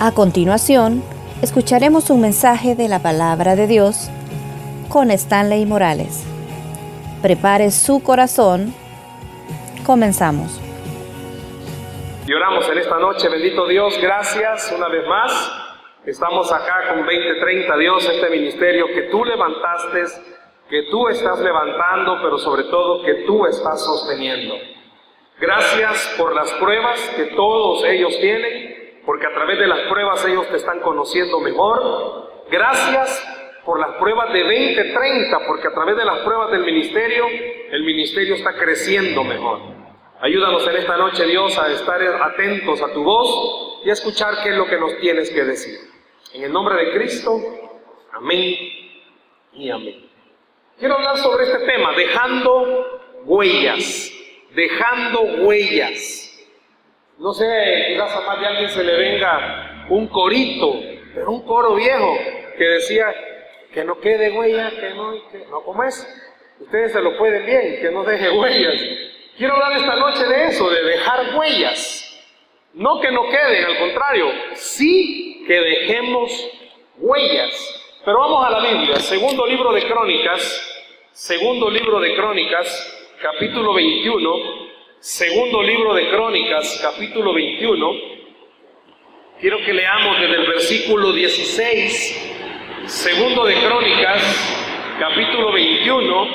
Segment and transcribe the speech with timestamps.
[0.00, 1.02] A continuación,
[1.42, 4.08] escucharemos un mensaje de la palabra de Dios
[4.88, 6.24] con Stanley Morales.
[7.20, 8.72] Prepare su corazón.
[9.84, 10.60] Comenzamos.
[12.28, 15.52] Y oramos en esta noche, bendito Dios, gracias una vez más.
[16.06, 20.04] Estamos acá con 2030, Dios, este ministerio que tú levantaste,
[20.70, 24.54] que tú estás levantando, pero sobre todo que tú estás sosteniendo.
[25.40, 28.67] Gracias por las pruebas que todos ellos tienen
[29.08, 32.44] porque a través de las pruebas ellos te están conociendo mejor.
[32.50, 33.26] Gracias
[33.64, 37.24] por las pruebas de 2030, porque a través de las pruebas del ministerio,
[37.70, 39.60] el ministerio está creciendo mejor.
[40.20, 44.50] Ayúdanos en esta noche, Dios, a estar atentos a tu voz y a escuchar qué
[44.50, 45.78] es lo que nos tienes que decir.
[46.34, 47.40] En el nombre de Cristo,
[48.12, 48.56] amén
[49.54, 50.06] y amén.
[50.78, 54.12] Quiero hablar sobre este tema, dejando huellas,
[54.54, 56.27] dejando huellas.
[57.18, 60.80] No sé, quizás a más de alguien se le venga un corito,
[61.12, 62.16] pero un coro viejo
[62.56, 63.12] que decía
[63.72, 66.06] que no quede huella, que no, que no, como es?
[66.60, 68.80] Ustedes se lo pueden bien, que no deje huellas.
[69.36, 72.04] Quiero hablar esta noche de eso, de dejar huellas.
[72.74, 76.50] No que no queden, al contrario, sí que dejemos
[76.98, 78.00] huellas.
[78.04, 84.67] Pero vamos a la Biblia, segundo libro de Crónicas, segundo libro de Crónicas, capítulo 21,
[85.00, 87.92] Segundo libro de Crónicas, capítulo 21.
[89.40, 92.32] Quiero que leamos desde el versículo 16.
[92.86, 96.28] Segundo de Crónicas, capítulo 21,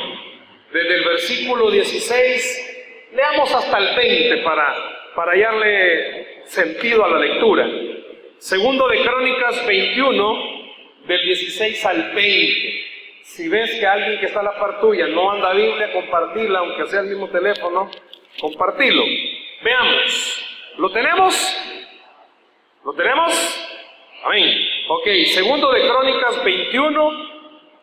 [0.71, 3.09] desde el versículo 16.
[3.13, 7.69] Leamos hasta el 20 para, para hallarle sentido a la lectura.
[8.37, 10.37] Segundo de Crónicas 21,
[11.05, 12.83] del 16 al 20.
[13.23, 16.87] Si ves que alguien que está a la par tuya no anda Biblia, compartirla, aunque
[16.87, 17.91] sea el mismo teléfono,
[18.39, 19.03] compartirlo.
[19.63, 20.45] Veamos.
[20.77, 21.57] ¿Lo tenemos?
[22.83, 23.69] ¿Lo tenemos?
[24.23, 24.57] Amén.
[24.89, 27.11] Ok, segundo de Crónicas 21,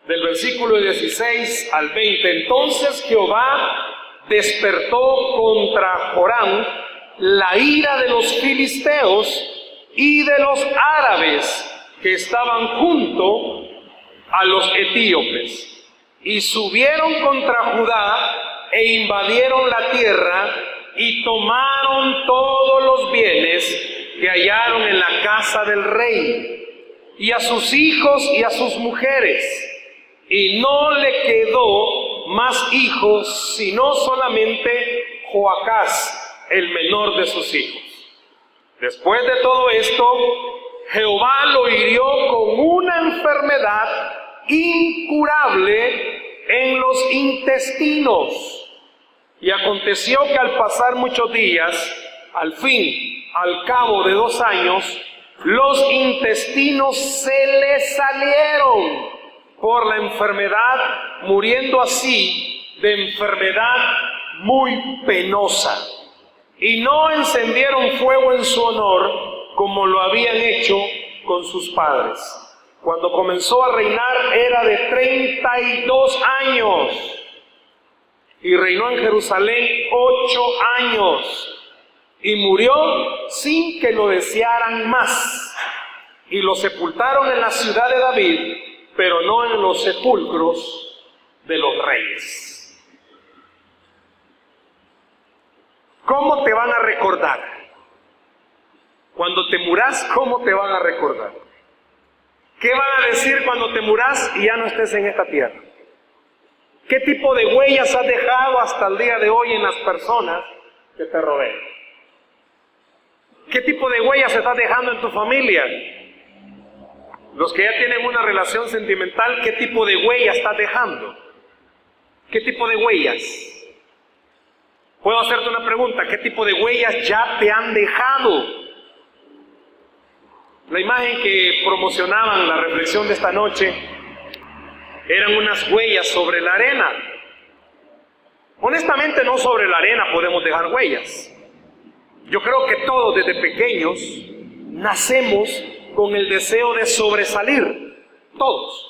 [0.06, 2.42] del versículo 16 al 20.
[2.42, 6.66] Entonces Jehová despertó contra Joram
[7.18, 9.56] la ira de los filisteos
[9.94, 10.66] y de los
[10.98, 11.66] árabes
[12.02, 13.68] que estaban junto
[14.30, 15.66] a los etíopes.
[16.22, 20.54] Y subieron contra Judá e invadieron la tierra
[20.96, 23.64] y tomaron todos los bienes
[24.20, 26.60] que hallaron en la casa del rey
[27.18, 29.44] y a sus hijos y a sus mujeres.
[30.28, 37.82] Y no le quedó más hijos, sino solamente Joacás, el menor de sus hijos.
[38.80, 40.04] Después de todo esto,
[40.90, 44.12] Jehová lo hirió con una enfermedad
[44.48, 48.59] incurable en los intestinos
[49.40, 51.96] y aconteció que al pasar muchos días,
[52.34, 55.00] al fin, al cabo de dos años,
[55.44, 59.20] los intestinos se le salieron
[59.60, 63.76] por la enfermedad, muriendo así de enfermedad
[64.40, 65.76] muy penosa.
[66.58, 70.76] Y no encendieron fuego en su honor como lo habían hecho
[71.24, 72.20] con sus padres.
[72.82, 77.19] Cuando comenzó a reinar era de 32 años
[78.42, 80.44] y reinó en Jerusalén ocho
[80.78, 81.60] años
[82.22, 82.72] y murió
[83.28, 85.56] sin que lo desearan más.
[86.28, 88.56] Y lo sepultaron en la ciudad de David,
[88.96, 91.08] pero no en los sepulcros
[91.44, 92.56] de los reyes.
[96.04, 97.40] ¿Cómo te van a recordar?
[99.14, 101.32] Cuando te muras, ¿cómo te van a recordar?
[102.60, 105.60] ¿Qué van a decir cuando te muras y ya no estés en esta tierra?
[106.90, 110.44] ¿Qué tipo de huellas has dejado hasta el día de hoy en las personas
[110.96, 111.56] que te rodean?
[113.48, 115.64] ¿Qué tipo de huellas estás dejando en tu familia?
[117.36, 121.16] Los que ya tienen una relación sentimental, ¿qué tipo de huellas estás dejando?
[122.28, 123.22] ¿Qué tipo de huellas?
[125.00, 128.46] Puedo hacerte una pregunta, ¿qué tipo de huellas ya te han dejado?
[130.70, 133.72] La imagen que promocionaban la reflexión de esta noche
[135.10, 136.88] eran unas huellas sobre la arena.
[138.60, 141.34] Honestamente no sobre la arena podemos dejar huellas.
[142.26, 143.98] Yo creo que todos desde pequeños
[144.68, 145.64] nacemos
[145.96, 148.06] con el deseo de sobresalir.
[148.38, 148.86] Todos.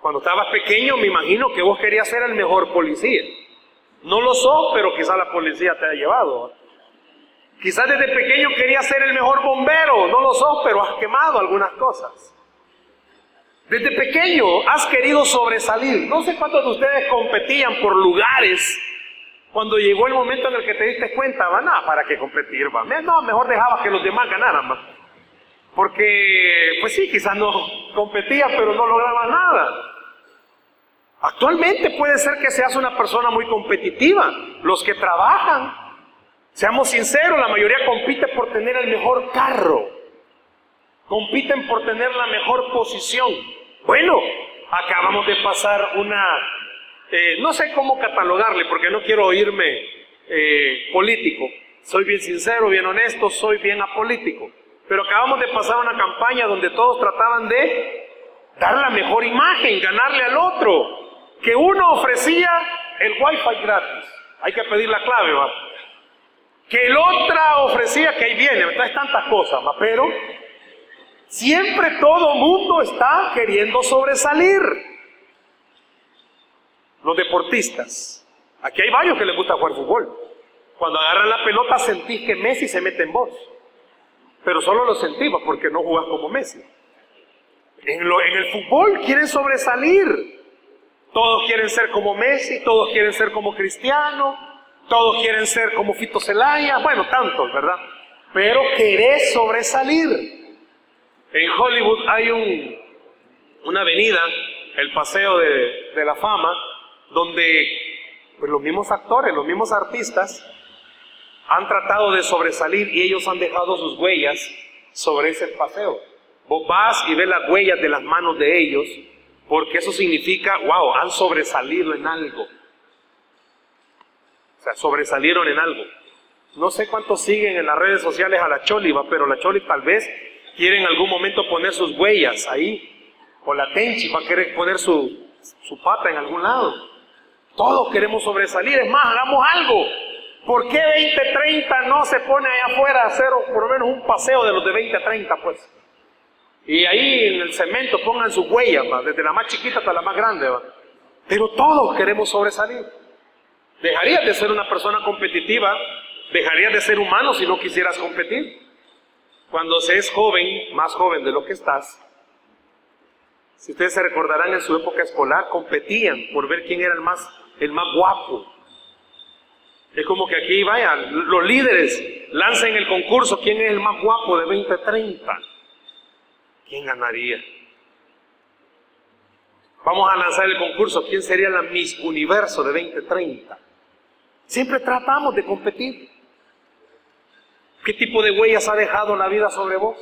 [0.00, 3.22] Cuando estabas pequeño me imagino que vos querías ser el mejor policía.
[4.04, 6.54] No lo sos, pero quizás la policía te ha llevado.
[7.60, 10.06] Quizás desde pequeño querías ser el mejor bombero.
[10.06, 12.35] No lo sos, pero has quemado algunas cosas.
[13.68, 16.08] Desde pequeño has querido sobresalir.
[16.08, 18.80] No sé cuántos de ustedes competían por lugares
[19.56, 22.66] cuando llegó el momento en el que te diste cuenta, va, nada, ¿para qué competir?
[22.76, 22.84] Va?
[22.84, 24.68] No, mejor dejabas que los demás ganaran.
[25.74, 27.50] Porque, pues sí, quizás no
[27.94, 29.96] competía, pero no lograba nada.
[31.22, 34.30] Actualmente puede ser que seas una persona muy competitiva.
[34.62, 35.74] Los que trabajan,
[36.52, 39.88] seamos sinceros, la mayoría compite por tener el mejor carro.
[41.08, 43.32] Compiten por tener la mejor posición.
[43.86, 44.20] Bueno,
[44.68, 46.24] acabamos de pasar una,
[47.12, 49.86] eh, no sé cómo catalogarle, porque no quiero oírme
[50.28, 51.48] eh, político.
[51.82, 54.50] Soy bien sincero, bien honesto, soy bien apolítico.
[54.88, 58.08] Pero acabamos de pasar una campaña donde todos trataban de
[58.58, 62.50] dar la mejor imagen, ganarle al otro que uno ofrecía
[62.98, 64.12] el wifi gratis.
[64.40, 65.52] Hay que pedir la clave, va.
[66.68, 69.76] Que el otra ofrecía que ahí viene, entonces tantas cosas, va.
[69.78, 70.08] Pero
[71.28, 74.60] siempre todo mundo está queriendo sobresalir.
[77.02, 78.26] Los deportistas.
[78.62, 80.26] Aquí hay varios que les gusta jugar fútbol.
[80.78, 83.30] Cuando agarran la pelota sentís que Messi se mete en vos.
[84.44, 86.60] Pero solo lo sentimos porque no jugás como Messi.
[87.82, 90.36] En, en el fútbol quieren sobresalir.
[91.12, 94.36] Todos quieren ser como Messi, todos quieren ser como Cristiano,
[94.88, 97.76] todos quieren ser como Fito Celaya, bueno, tantos, ¿verdad?
[98.34, 100.35] Pero querés sobresalir.
[101.32, 102.78] En Hollywood hay un,
[103.64, 104.20] una avenida,
[104.76, 106.52] el Paseo de, de la Fama,
[107.10, 107.68] donde
[108.38, 110.44] pues, los mismos actores, los mismos artistas
[111.48, 114.38] han tratado de sobresalir y ellos han dejado sus huellas
[114.92, 116.00] sobre ese paseo.
[116.48, 118.86] Vos vas y ves las huellas de las manos de ellos
[119.48, 122.42] porque eso significa, wow, han sobresalido en algo.
[122.42, 125.84] O sea, sobresalieron en algo.
[126.56, 129.82] No sé cuántos siguen en las redes sociales a la Choliva, pero la Choli tal
[129.82, 130.08] vez
[130.56, 132.92] quiere en algún momento poner sus huellas ahí.
[133.44, 135.28] O la Tenchi va a querer poner su,
[135.62, 136.74] su pata en algún lado.
[137.56, 138.78] Todos queremos sobresalir.
[138.78, 139.86] Es más, hagamos algo.
[140.46, 144.44] ¿Por qué 2030 no se pone allá afuera a hacer por lo menos un paseo
[144.44, 145.72] de los de 2030, pues?
[146.66, 150.16] Y ahí en el cemento pongan sus huellas, desde la más chiquita hasta la más
[150.16, 150.48] grande.
[151.28, 152.84] Pero todos queremos sobresalir.
[153.82, 155.76] Dejarías de ser una persona competitiva,
[156.32, 158.65] dejarías de ser humano si no quisieras competir.
[159.50, 162.02] Cuando se es joven, más joven de lo que estás,
[163.56, 167.28] si ustedes se recordarán en su época escolar, competían por ver quién era el más,
[167.58, 168.52] el más guapo.
[169.94, 174.38] Es como que aquí, vaya, los líderes lancen el concurso, quién es el más guapo
[174.38, 175.38] de 2030.
[176.68, 177.42] ¿quién ganaría?
[179.84, 183.58] Vamos a lanzar el concurso, ¿quién sería la Miss Universo de 2030?
[184.46, 186.10] Siempre tratamos de competir.
[187.86, 189.96] ¿Qué tipo de huellas ha dejado la vida sobre vos?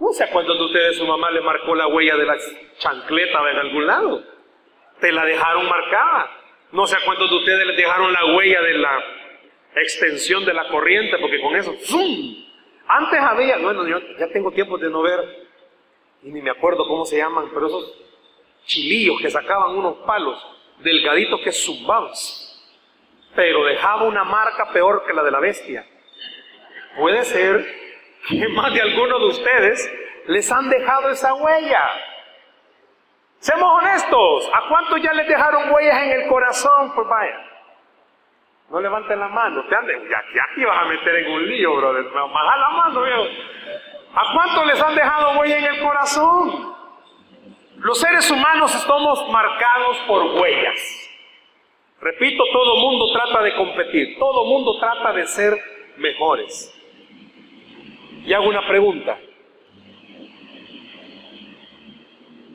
[0.00, 2.38] No sé a cuántos de ustedes su mamá le marcó la huella de la
[2.78, 4.24] chancleta en algún lado.
[4.98, 6.30] Te la dejaron marcada.
[6.72, 9.04] No sé a cuántos de ustedes les dejaron la huella de la
[9.74, 12.34] extensión de la corriente, porque con eso, ¡zum!
[12.88, 15.48] Antes había, bueno, yo ya tengo tiempo de no ver
[16.22, 17.94] y ni me acuerdo cómo se llaman, pero esos
[18.64, 20.42] chilillos que sacaban unos palos
[20.78, 22.12] delgaditos que zumbaban,
[23.34, 25.86] pero dejaba una marca peor que la de la bestia.
[26.96, 27.66] Puede ser
[28.28, 29.92] que más de algunos de ustedes
[30.26, 31.82] les han dejado esa huella.
[33.38, 36.92] Seamos honestos, ¿a cuántos ya les dejaron huellas en el corazón?
[36.94, 37.46] Pues vaya,
[38.70, 42.04] no levanten la mano, te ya que aquí vas a meter en un lío, brother,
[42.04, 43.24] baja la mano, viejo.
[44.14, 46.74] ¿A cuántos les han dejado huella en el corazón?
[47.76, 51.10] Los seres humanos estamos marcados por huellas.
[52.00, 55.54] Repito, todo mundo trata de competir, todo mundo trata de ser
[55.98, 56.75] mejores.
[58.26, 59.16] Y hago una pregunta.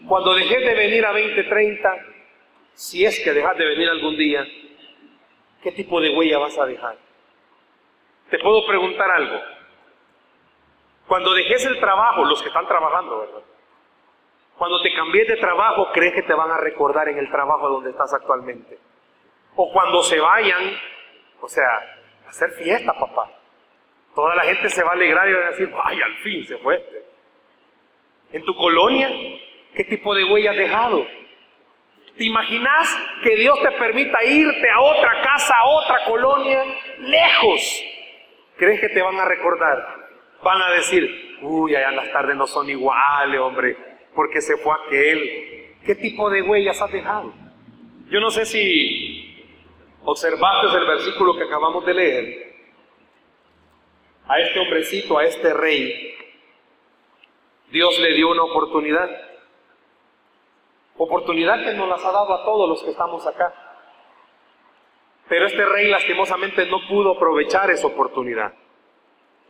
[0.05, 1.97] Cuando dejes de venir a 2030,
[2.73, 4.45] si es que dejas de venir algún día,
[5.63, 6.97] ¿qué tipo de huella vas a dejar?
[8.29, 9.39] Te puedo preguntar algo.
[11.07, 13.41] Cuando dejes el trabajo, los que están trabajando, ¿verdad?
[14.57, 17.91] Cuando te cambies de trabajo, crees que te van a recordar en el trabajo donde
[17.91, 18.77] estás actualmente.
[19.55, 20.77] O cuando se vayan,
[21.39, 21.65] o sea,
[22.27, 23.40] hacer fiesta, papá.
[24.15, 26.57] Toda la gente se va a alegrar y va a decir, ay, al fin se
[26.57, 27.03] fue este.
[28.33, 29.09] En tu colonia,
[29.75, 31.05] ¿qué tipo de huella has dejado?
[32.17, 36.63] ¿Te imaginas que Dios te permita irte a otra casa, a otra colonia,
[36.99, 37.83] lejos?
[38.57, 39.77] ¿Crees que te van a recordar?
[40.43, 43.77] Van a decir, uy, allá las tardes no son iguales, hombre,
[44.13, 45.77] porque se fue aquel.
[45.85, 47.33] ¿Qué tipo de huellas has dejado?
[48.09, 49.45] Yo no sé si
[50.03, 52.50] observaste el versículo que acabamos de leer.
[54.27, 56.15] A este hombrecito, a este rey,
[57.71, 59.09] Dios le dio una oportunidad.
[60.97, 63.53] Oportunidad que nos las ha dado a todos los que estamos acá.
[65.27, 68.53] Pero este rey lastimosamente no pudo aprovechar esa oportunidad.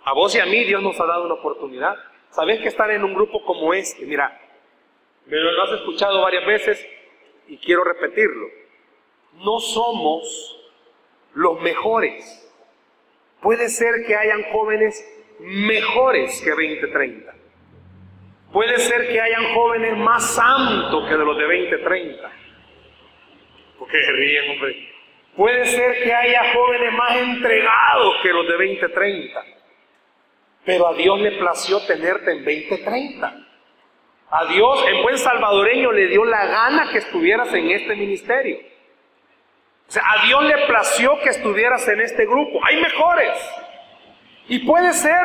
[0.03, 1.95] A vos y a mí Dios nos ha dado una oportunidad.
[2.29, 4.05] ¿Sabes que estar en un grupo como este?
[4.05, 4.39] Mira,
[5.25, 6.87] me lo has escuchado varias veces
[7.47, 8.47] y quiero repetirlo.
[9.43, 10.59] No somos
[11.33, 12.50] los mejores.
[13.41, 15.03] Puede ser que hayan jóvenes
[15.39, 17.33] mejores que 2030.
[18.51, 22.31] Puede ser que hayan jóvenes más santos que de los de 2030.
[23.79, 24.89] Porque ríen, hombre.
[25.35, 29.45] Puede ser que haya jóvenes más entregados que los de 2030.
[30.65, 33.47] Pero a Dios le plació tenerte en 2030.
[34.29, 38.59] A Dios, en buen salvadoreño, le dio la gana que estuvieras en este ministerio.
[39.91, 42.61] O sea, a Dios le plació que estuvieras en este grupo.
[42.63, 43.33] Hay mejores.
[44.47, 45.19] Y puede ser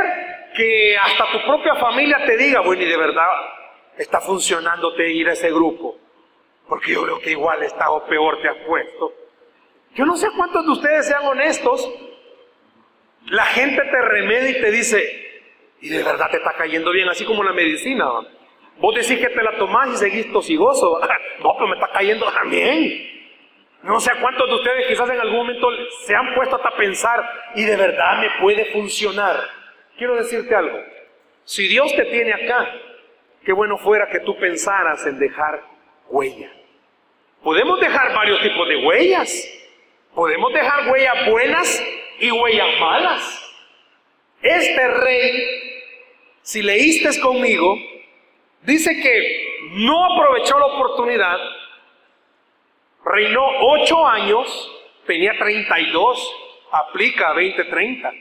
[0.56, 3.28] que hasta tu propia familia te diga, bueno, y de verdad
[3.96, 5.96] está funcionándote ir a ese grupo.
[6.68, 9.12] Porque yo creo que igual está o peor te has puesto.
[9.94, 11.88] Yo no sé cuántos de ustedes sean honestos.
[13.26, 15.42] La gente te remedia y te dice,
[15.80, 18.04] y de verdad te está cayendo bien, así como la medicina.
[18.78, 21.00] Vos decís que te la tomás y seguís tosigoso.
[21.38, 23.15] No, pero me está cayendo también.
[23.86, 25.68] No sé cuántos de ustedes quizás en algún momento
[26.04, 27.24] se han puesto hasta pensar
[27.54, 29.40] y de verdad me puede funcionar.
[29.96, 30.76] Quiero decirte algo.
[31.44, 32.68] Si Dios te tiene acá,
[33.44, 35.62] qué bueno fuera que tú pensaras en dejar
[36.08, 36.50] huella.
[37.44, 39.48] Podemos dejar varios tipos de huellas.
[40.16, 41.84] Podemos dejar huellas buenas
[42.18, 43.54] y huellas malas.
[44.42, 45.82] Este rey,
[46.42, 47.78] si leíste conmigo,
[48.62, 51.38] dice que no aprovechó la oportunidad,
[53.06, 54.72] reinó ocho años,
[55.06, 56.36] tenía 32,
[56.72, 58.12] aplica a 2030.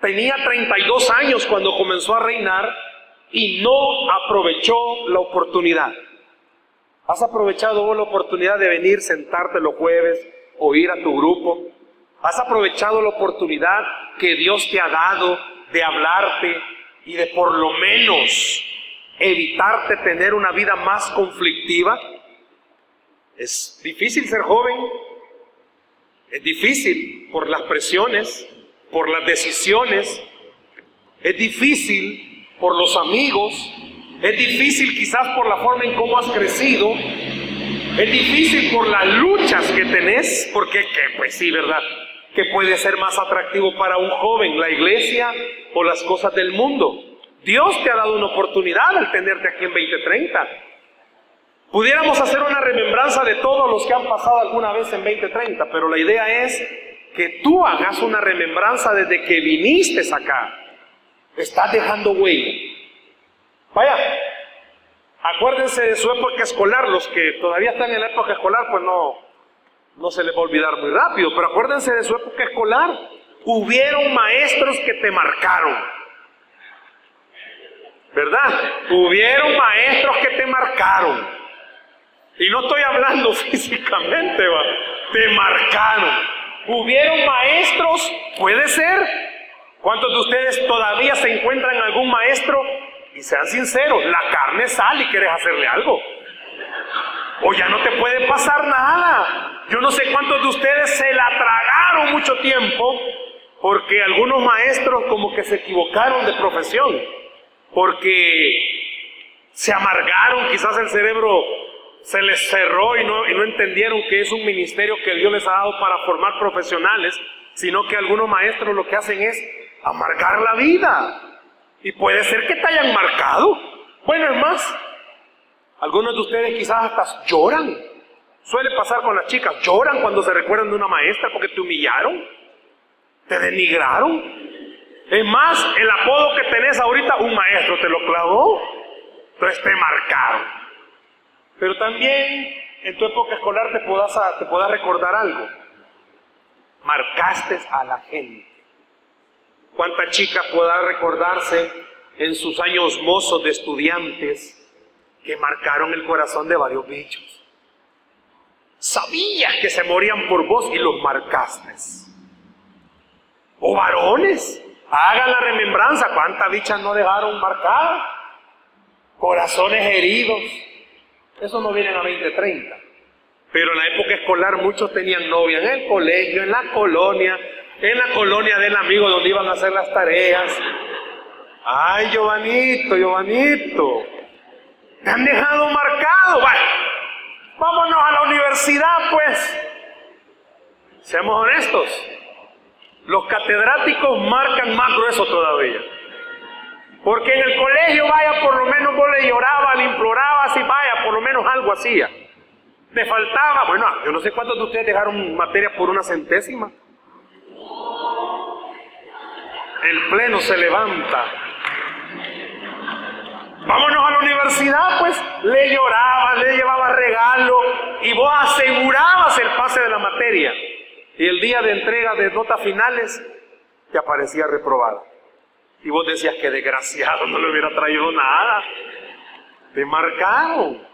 [0.00, 2.68] Tenía 32 años cuando comenzó a reinar
[3.32, 5.92] y no aprovechó la oportunidad.
[7.06, 11.66] ¿Has aprovechado la oportunidad de venir, sentarte los jueves o ir a tu grupo?
[12.22, 13.84] ¿Has aprovechado la oportunidad
[14.18, 15.38] que Dios te ha dado
[15.72, 16.56] de hablarte
[17.04, 18.64] y de por lo menos
[19.18, 21.98] evitarte tener una vida más conflictiva?
[23.36, 24.76] Es difícil ser joven,
[26.30, 28.46] es difícil por las presiones,
[28.90, 30.22] por las decisiones,
[31.22, 33.54] es difícil por los amigos,
[34.22, 39.70] es difícil quizás por la forma en cómo has crecido, es difícil por las luchas
[39.72, 40.84] que tenés, porque
[41.16, 41.82] pues sí, ¿verdad?
[42.34, 45.32] Que puede ser más atractivo para un joven, la iglesia
[45.74, 47.20] o las cosas del mundo.
[47.44, 50.48] Dios te ha dado una oportunidad al tenerte aquí en 2030.
[51.72, 55.88] Pudiéramos hacer una remembranza de todos los que han pasado alguna vez en 2030, pero
[55.88, 56.60] la idea es
[57.16, 60.54] que tú hagas una remembranza desde que viniste acá.
[61.34, 62.52] Estás dejando huella.
[63.72, 63.96] Vaya,
[65.22, 69.18] acuérdense de su época escolar, los que todavía están en la época escolar, pues no,
[69.96, 72.90] no se les va a olvidar muy rápido, pero acuérdense de su época escolar.
[73.46, 76.02] Hubieron maestros que te marcaron.
[78.14, 78.60] ¿verdad?
[78.90, 81.41] Hubieron maestros que te marcaron.
[82.42, 84.44] Y no estoy hablando físicamente.
[85.12, 86.10] Te marcaron.
[86.66, 88.98] Hubieron maestros, puede ser.
[89.80, 92.60] ¿Cuántos de ustedes todavía se encuentran en algún maestro?
[93.14, 96.00] Y sean sinceros, la carne sale y quieres hacerle algo.
[97.42, 99.64] O ya no te puede pasar nada.
[99.68, 103.00] Yo no sé cuántos de ustedes se la tragaron mucho tiempo
[103.60, 107.00] porque algunos maestros como que se equivocaron de profesión
[107.74, 108.82] porque
[109.52, 111.61] se amargaron, quizás el cerebro
[112.02, 115.46] se les cerró y no, y no entendieron que es un ministerio que Dios les
[115.46, 117.18] ha dado para formar profesionales,
[117.54, 119.42] sino que algunos maestros lo que hacen es
[119.84, 121.20] amargar la vida.
[121.82, 123.58] Y puede ser que te hayan marcado.
[124.04, 124.78] Bueno, es más,
[125.80, 127.76] algunos de ustedes quizás hasta lloran.
[128.42, 132.24] Suele pasar con las chicas, lloran cuando se recuerdan de una maestra porque te humillaron,
[133.28, 134.42] te denigraron.
[135.08, 138.60] Es más, el apodo que tenés ahorita, un maestro te lo clavó,
[139.34, 140.61] entonces te marcaron.
[141.62, 145.48] Pero también en tu época escolar te puedas te recordar algo.
[146.82, 148.44] Marcaste a la gente.
[149.76, 151.72] ¿Cuánta chica pueda recordarse
[152.18, 154.60] en sus años mozos de estudiantes
[155.24, 157.44] que marcaron el corazón de varios bichos?
[158.80, 161.76] Sabías que se morían por vos y los marcaste.
[163.60, 168.02] O varones Hagan la remembranza, cuántas bichas no dejaron marcadas,
[169.16, 170.71] corazones heridos.
[171.42, 172.76] Eso no viene a 2030.
[173.50, 177.36] Pero en la época escolar muchos tenían novia en el colegio, en la colonia,
[177.80, 180.56] en la colonia del amigo donde iban a hacer las tareas.
[181.64, 184.06] Ay, Giovanito, Giovanito,
[185.02, 186.42] te han dejado marcado.
[187.58, 189.66] vámonos a la universidad, pues.
[191.00, 192.08] Seamos honestos.
[193.06, 195.80] Los catedráticos marcan más grueso todavía.
[197.04, 201.04] Porque en el colegio, vaya, por lo menos vos le llorabas, le implorabas y vaya,
[201.04, 202.08] por lo menos algo hacía.
[202.92, 206.70] Me faltaba, bueno, yo no sé cuántos de ustedes dejaron materia por una centésima.
[209.82, 211.24] El pleno se levanta.
[213.66, 217.58] Vámonos a la universidad, pues le lloraba, le llevaba regalo
[218.02, 220.52] y vos asegurabas el pase de la materia.
[221.16, 223.22] Y el día de entrega de notas finales
[223.90, 225.11] te aparecía reprobada.
[225.84, 228.64] Y vos decías que desgraciado no le hubiera traído nada.
[229.74, 230.86] Te marcaron.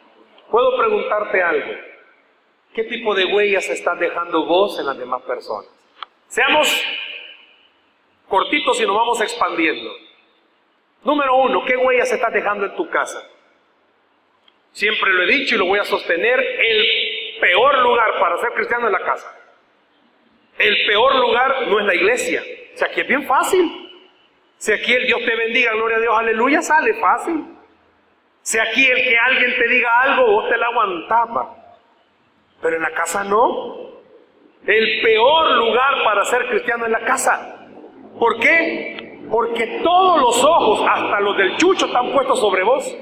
[0.50, 1.74] Puedo preguntarte algo.
[2.74, 5.70] ¿Qué tipo de huellas estás dejando vos en las demás personas?
[6.28, 6.84] Seamos
[8.28, 9.90] cortitos y nos vamos expandiendo.
[11.04, 13.22] Número uno, ¿qué huellas estás dejando en tu casa?
[14.72, 18.86] Siempre lo he dicho y lo voy a sostener, el peor lugar para ser cristiano
[18.86, 19.34] es la casa.
[20.58, 22.42] El peor lugar no es la iglesia.
[22.74, 23.87] O sea, aquí es bien fácil.
[24.58, 27.44] Si aquí el Dios te bendiga, gloria a Dios, aleluya, sale fácil.
[28.42, 31.54] Si aquí el que alguien te diga algo, vos te la aguantaba.
[32.60, 33.88] Pero en la casa no.
[34.66, 37.68] El peor lugar para ser cristiano es la casa.
[38.18, 39.20] ¿Por qué?
[39.30, 42.96] Porque todos los ojos, hasta los del chucho, están puestos sobre vos.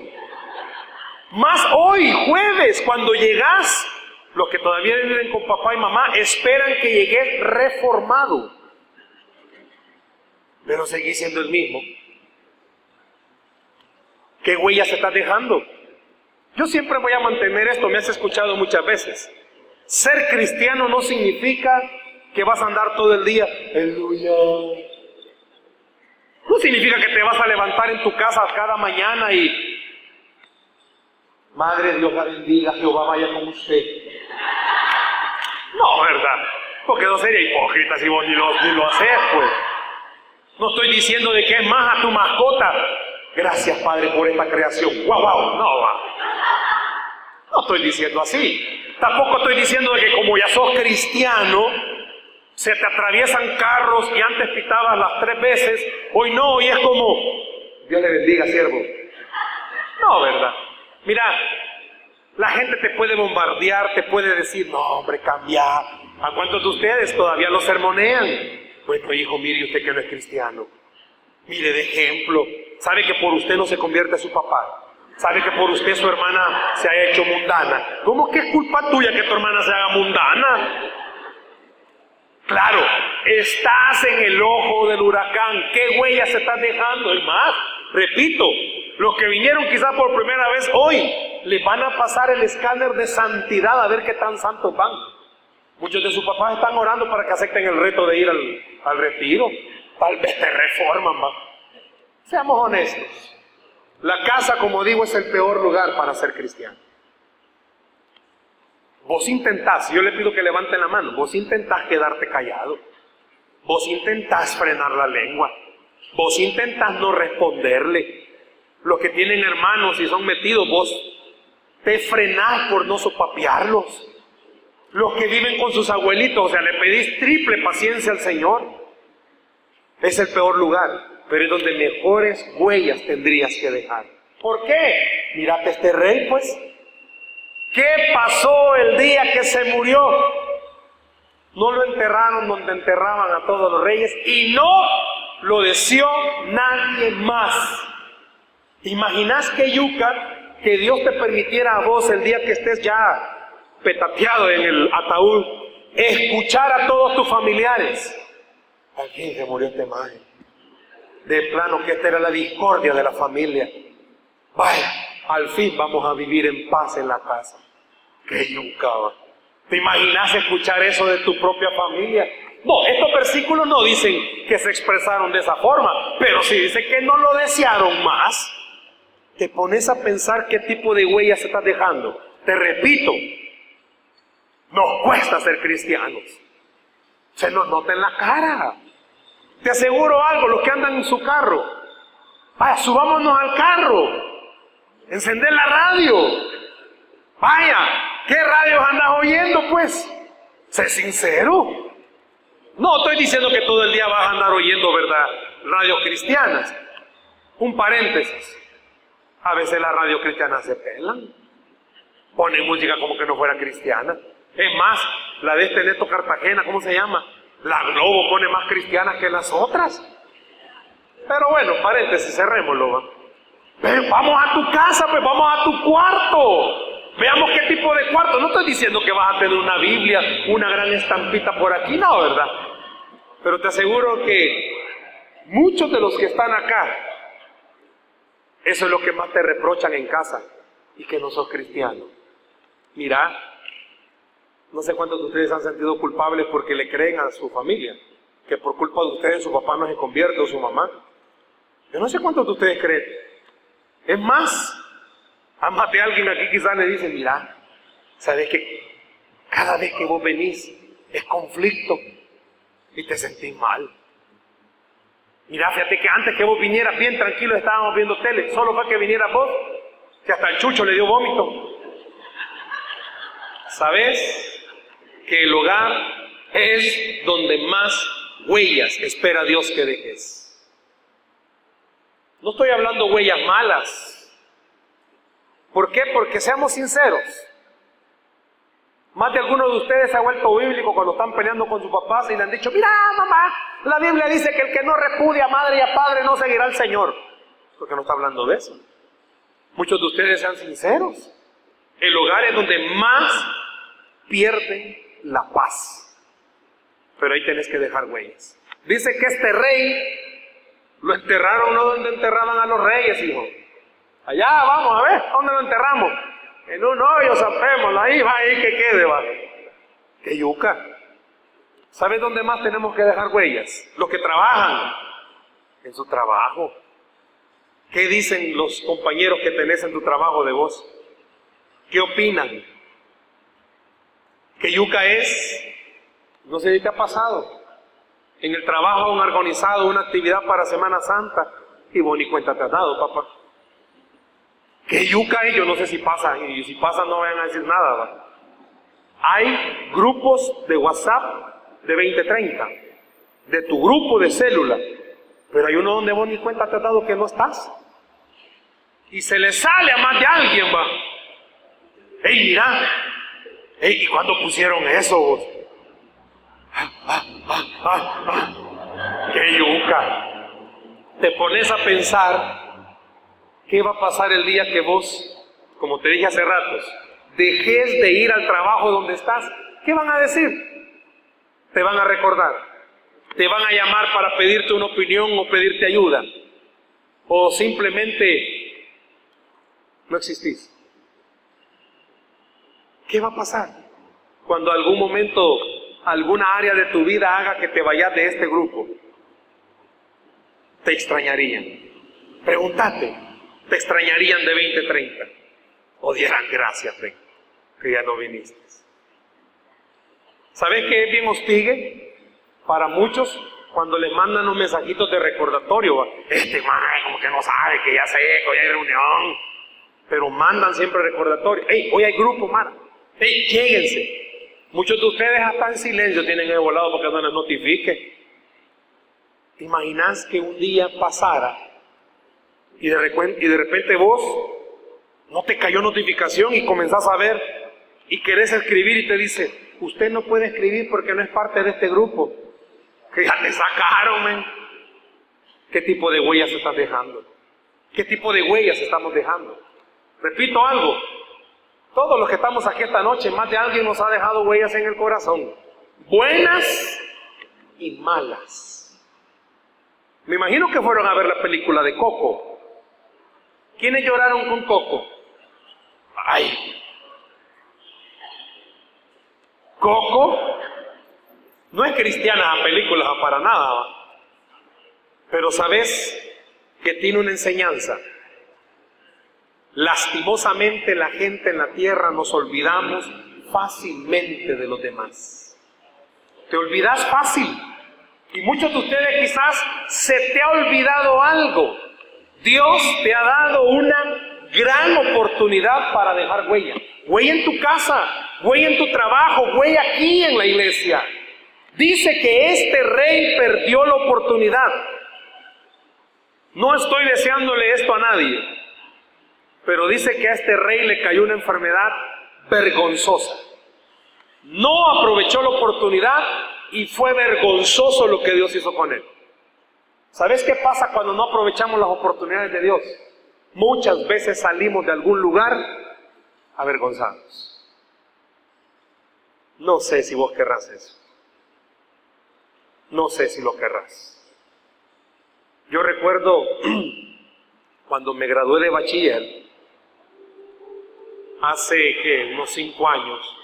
[1.30, 3.86] Más hoy, jueves, cuando llegas,
[4.34, 8.55] los que todavía viven con papá y mamá esperan que llegues reformado
[10.66, 11.80] pero seguí siendo el mismo.
[14.42, 15.64] ¿Qué huellas estás dejando?
[16.56, 19.32] Yo siempre voy a mantener esto, me has escuchado muchas veces.
[19.86, 21.70] Ser cristiano no significa
[22.34, 24.32] que vas a andar todo el día, aleluya.
[26.48, 29.76] No significa que te vas a levantar en tu casa cada mañana y,
[31.54, 33.82] Madre Dios la bendiga, Jehová vaya con usted.
[35.74, 36.44] No, ¿verdad?
[36.86, 39.50] Porque no sería hipócrita si vos ni lo, ni lo haces, pues.
[40.58, 42.72] No estoy diciendo de que es más a tu mascota.
[43.34, 45.06] Gracias, Padre, por esta creación.
[45.06, 45.56] ¡Wow, wow!
[45.56, 46.02] No, va.
[47.52, 48.94] No estoy diciendo así.
[48.98, 51.66] Tampoco estoy diciendo de que como ya sos cristiano,
[52.54, 57.16] se te atraviesan carros y antes pitabas las tres veces, hoy no, y es como,
[57.88, 58.80] Dios le bendiga, siervo.
[60.00, 60.54] No, ¿verdad?
[61.04, 61.22] Mira,
[62.38, 65.62] la gente te puede bombardear, te puede decir, no, hombre, cambia.
[65.62, 68.65] ¿A cuántos de ustedes todavía lo sermonean?
[68.86, 70.66] Bueno, hijo, mire usted que no es cristiano.
[71.46, 72.46] Mire de ejemplo.
[72.78, 74.82] Sabe que por usted no se convierte su papá.
[75.16, 78.00] Sabe que por usted su hermana se ha hecho mundana.
[78.04, 80.92] ¿Cómo que es culpa tuya que tu hermana se haga mundana?
[82.46, 82.78] Claro,
[83.24, 85.64] estás en el ojo del huracán.
[85.72, 87.12] ¿Qué huellas estás dejando?
[87.12, 87.54] Es más,
[87.92, 88.46] repito,
[88.98, 91.12] los que vinieron quizás por primera vez hoy,
[91.44, 94.92] les van a pasar el escáner de santidad a ver qué tan santos van.
[95.78, 99.48] Muchos de sus papás están orando para que acepten el reto de ir al, retiro.
[99.98, 101.28] Tal vez te reforman, va.
[102.24, 103.36] Seamos honestos.
[104.02, 106.76] La casa, como digo, es el peor lugar para ser cristiano.
[109.04, 112.78] Vos intentás, yo le pido que levanten la mano, vos intentás quedarte callado.
[113.64, 115.50] Vos intentás frenar la lengua.
[116.14, 118.26] Vos intentás no responderle.
[118.84, 120.90] Los que tienen hermanos y son metidos, vos
[121.84, 124.15] te frenás por no sopapearlos.
[124.96, 128.62] Los que viven con sus abuelitos, o sea, le pedís triple paciencia al Señor.
[130.00, 130.88] Es el peor lugar,
[131.28, 134.06] pero es donde mejores huellas tendrías que dejar.
[134.40, 135.34] ¿Por qué?
[135.34, 136.58] Mírate este rey, pues.
[137.74, 140.00] ¿Qué pasó el día que se murió?
[141.56, 144.80] No lo enterraron donde enterraban a todos los reyes y no
[145.42, 146.08] lo deseó
[146.46, 147.82] nadie más.
[148.82, 153.35] ¿Imaginas que yuca que Dios te permitiera a vos el día que estés ya
[153.86, 155.44] petateado en el ataúd,
[155.94, 158.18] escuchar a todos tus familiares.
[158.96, 160.18] Al fin se murió este maje.
[161.24, 163.70] De plano que esta era la discordia de la familia.
[164.56, 164.92] Vaya,
[165.28, 167.58] al fin vamos a vivir en paz en la casa.
[168.28, 169.14] Que yucaba.
[169.68, 172.28] ¿Te imaginas escuchar eso de tu propia familia?
[172.64, 174.16] No, estos versículos no dicen
[174.48, 178.52] que se expresaron de esa forma, pero sí dice que no lo desearon más.
[179.38, 182.20] Te pones a pensar qué tipo de huellas estás dejando.
[182.44, 183.12] Te repito,
[184.70, 186.22] nos cuesta ser cristianos.
[187.34, 188.74] Se nos nota en la cara.
[189.62, 191.64] Te aseguro algo, los que andan en su carro.
[192.58, 194.08] Vaya, subámonos al carro.
[195.08, 196.16] Encender la radio.
[197.40, 197.78] Vaya,
[198.26, 200.12] ¿qué radios andas oyendo pues?
[200.70, 201.92] Sé sincero.
[202.78, 205.26] No estoy diciendo que todo el día vas a andar oyendo, ¿verdad?
[205.64, 206.74] Radios cristianas.
[207.58, 208.58] Un paréntesis.
[209.42, 211.32] A veces las radios cristianas se pelan.
[212.34, 214.16] Ponen música como que no fuera cristiana.
[214.56, 215.08] Es más,
[215.42, 217.24] la de este Neto Cartagena, ¿cómo se llama?
[217.62, 220.00] La Globo pone más cristiana que las otras.
[221.28, 222.92] Pero bueno, paréntesis, cerrémoslo.
[222.92, 223.02] ¿va?
[223.82, 226.96] vamos a tu casa, pues vamos a tu cuarto.
[227.18, 228.40] Veamos qué tipo de cuarto.
[228.40, 232.20] No estoy diciendo que vas a tener una Biblia, una gran estampita por aquí, no,
[232.20, 232.46] ¿verdad?
[233.42, 234.72] Pero te aseguro que
[235.46, 236.96] muchos de los que están acá,
[238.64, 240.42] eso es lo que más te reprochan en casa
[240.96, 242.04] y que no sos cristiano.
[242.94, 243.55] Mira,
[244.72, 247.96] no sé cuántos de ustedes han sentido culpables porque le creen a su familia,
[248.48, 250.90] que por culpa de ustedes su papá no se convierte o su mamá.
[251.92, 253.02] Yo no sé cuántos de ustedes creen.
[254.06, 254.84] Es más,
[255.60, 257.56] a más de alguien aquí quizás le dice, mira,
[258.18, 258.80] sabes que
[259.50, 260.72] cada vez que vos venís
[261.12, 261.98] es conflicto
[262.94, 263.88] y te sentís mal.
[265.48, 268.96] Mira, fíjate que antes que vos vinieras bien tranquilo estábamos viendo tele, solo fue que
[268.96, 269.48] vinieras vos,
[270.24, 271.78] que hasta el chucho le dio vómito.
[273.68, 274.55] ¿Sabes
[275.26, 275.92] que el hogar
[276.52, 278.08] es donde más
[278.46, 280.42] huellas espera Dios que dejes?
[282.42, 284.16] No estoy hablando huellas malas,
[285.76, 286.04] ¿Por qué?
[286.14, 287.20] Porque seamos sinceros.
[289.12, 292.30] Más de algunos de ustedes se ha vuelto bíblico cuando están peleando con sus papás
[292.30, 295.48] y le han dicho, mira mamá, la Biblia dice que el que no repudia a
[295.48, 297.14] madre y a padre no seguirá al Señor.
[297.78, 298.74] Porque no está hablando de eso.
[299.74, 301.30] Muchos de ustedes sean sinceros.
[302.00, 303.46] El hogar es donde más
[304.30, 306.16] pierden la paz.
[307.18, 308.58] Pero ahí tenés que dejar huellas.
[308.84, 310.18] Dice que este rey
[311.02, 313.44] lo enterraron no donde enterraban a los reyes, hijo
[314.26, 316.12] Allá, vamos a ver, ¿dónde lo enterramos?
[316.66, 319.22] En un hoyo, zapémoslo, ahí va, ahí que quede, va.
[320.24, 320.76] Que yuca.
[321.90, 323.88] ¿Sabes dónde más tenemos que dejar huellas?
[323.96, 324.92] Los que trabajan
[325.84, 326.74] en su trabajo.
[327.92, 330.84] ¿Qué dicen los compañeros que tenés en tu trabajo de vos?
[331.88, 332.64] ¿Qué opinan?
[334.60, 335.64] ¿Qué yuca es?
[336.44, 337.44] No sé si te ha pasado.
[338.40, 341.50] En el trabajo han organizado una actividad para Semana Santa
[341.92, 343.26] y vos ni cuenta te has dado, papá.
[344.86, 348.24] Que yuca yo no sé si pasa, y si pasa no vayan a decir nada.
[349.20, 352.68] Hay grupos de WhatsApp de 20, 30,
[353.48, 354.76] de tu grupo de célula,
[355.52, 357.72] pero hay uno donde vos ni cuenta te has dado que no estás.
[359.10, 360.86] Y se le sale a más de alguien, va.
[362.24, 362.88] Ey, mira,
[363.82, 365.40] ¿y cuándo pusieron eso vos?
[366.72, 367.24] Ah, ah,
[367.84, 370.22] ah, ¡Qué yuca!
[371.20, 372.66] Te pones a pensar
[373.68, 375.44] ¿Qué va a pasar el día que vos,
[375.80, 376.84] como te dije hace ratos,
[377.36, 379.44] dejes de ir al trabajo donde estás?
[379.84, 380.50] ¿Qué van a decir?
[381.72, 382.54] Te van a recordar.
[383.36, 386.24] Te van a llamar para pedirte una opinión o pedirte ayuda.
[387.26, 388.86] O simplemente
[390.08, 390.72] no existís.
[393.08, 393.68] ¿Qué va a pasar
[394.46, 395.58] cuando algún momento
[396.04, 398.88] alguna área de tu vida haga que te vayas de este grupo?
[400.84, 401.64] Te extrañarían.
[402.44, 403.16] Pregúntate,
[403.68, 405.24] te extrañarían de 20, 30.
[406.00, 406.94] O dirán gracias,
[407.80, 408.56] que ya no viniste.
[410.52, 412.14] ¿Sabes qué es bien hostigue?
[412.66, 413.38] Para muchos,
[413.72, 418.06] cuando les mandan los mensajitos de recordatorio, este man como que no sabe que ya
[418.06, 419.36] sé que hoy hay reunión,
[420.08, 421.64] pero mandan siempre recordatorio.
[421.68, 422.85] Hey, hoy hay grupo, man.
[423.18, 424.26] Hey, lléguense.
[424.72, 428.14] Muchos de ustedes hasta en silencio tienen el volado porque no les notifique.
[429.56, 431.56] ¿Te imaginas que un día pasara
[432.78, 434.20] y de, repente, y de repente vos
[435.30, 437.40] no te cayó notificación y comenzás a ver
[438.08, 439.50] y querés escribir y te dice,
[439.80, 442.34] usted no puede escribir porque no es parte de este grupo.
[443.14, 444.44] Que ya te sacaron, men.
[445.72, 447.24] ¿Qué tipo de huellas estás dejando?
[447.94, 449.58] ¿Qué tipo de huellas estamos dejando?
[450.20, 450.98] Repito algo,
[451.96, 454.84] todos los que estamos aquí esta noche, más de alguien nos ha dejado huellas en
[454.84, 455.54] el corazón.
[456.10, 457.00] Buenas
[457.78, 459.02] y malas.
[460.26, 462.60] Me imagino que fueron a ver la película de Coco.
[463.78, 465.06] ¿Quiénes lloraron con Coco?
[466.26, 466.82] Ay.
[469.78, 470.38] Coco
[471.72, 473.86] no es cristiana a películas para nada,
[475.30, 476.14] pero sabes
[476.84, 477.96] que tiene una enseñanza.
[479.76, 483.08] Lastimosamente la gente en la tierra nos olvidamos
[483.52, 485.56] fácilmente de los demás.
[486.50, 487.46] Te olvidas fácil.
[488.34, 491.86] Y muchos de ustedes quizás se te ha olvidado algo
[492.42, 493.96] Dios te ha dado una
[494.52, 496.74] gran oportunidad para dejar huella.
[497.06, 498.04] Huella en tu casa,
[498.42, 501.02] huella en tu trabajo, huella aquí en la iglesia.
[501.76, 504.72] Dice que este rey perdió la oportunidad.
[506.54, 508.38] No estoy deseándole esto a nadie,
[509.66, 511.90] pero dice que a este rey le cayó una enfermedad
[512.48, 513.34] vergonzosa.
[514.44, 516.22] No aprovechó la oportunidad
[516.70, 519.04] y fue vergonzoso lo que Dios hizo con él.
[520.12, 522.80] ¿Sabes qué pasa cuando no aprovechamos las oportunidades de Dios?
[523.54, 525.52] Muchas veces salimos de algún lugar
[526.56, 527.52] avergonzados.
[529.58, 530.96] No sé si vos querrás eso.
[532.90, 534.12] No sé si lo querrás.
[535.70, 536.44] Yo recuerdo
[537.88, 539.45] cuando me gradué de bachiller,
[541.42, 543.36] hace que unos cinco años.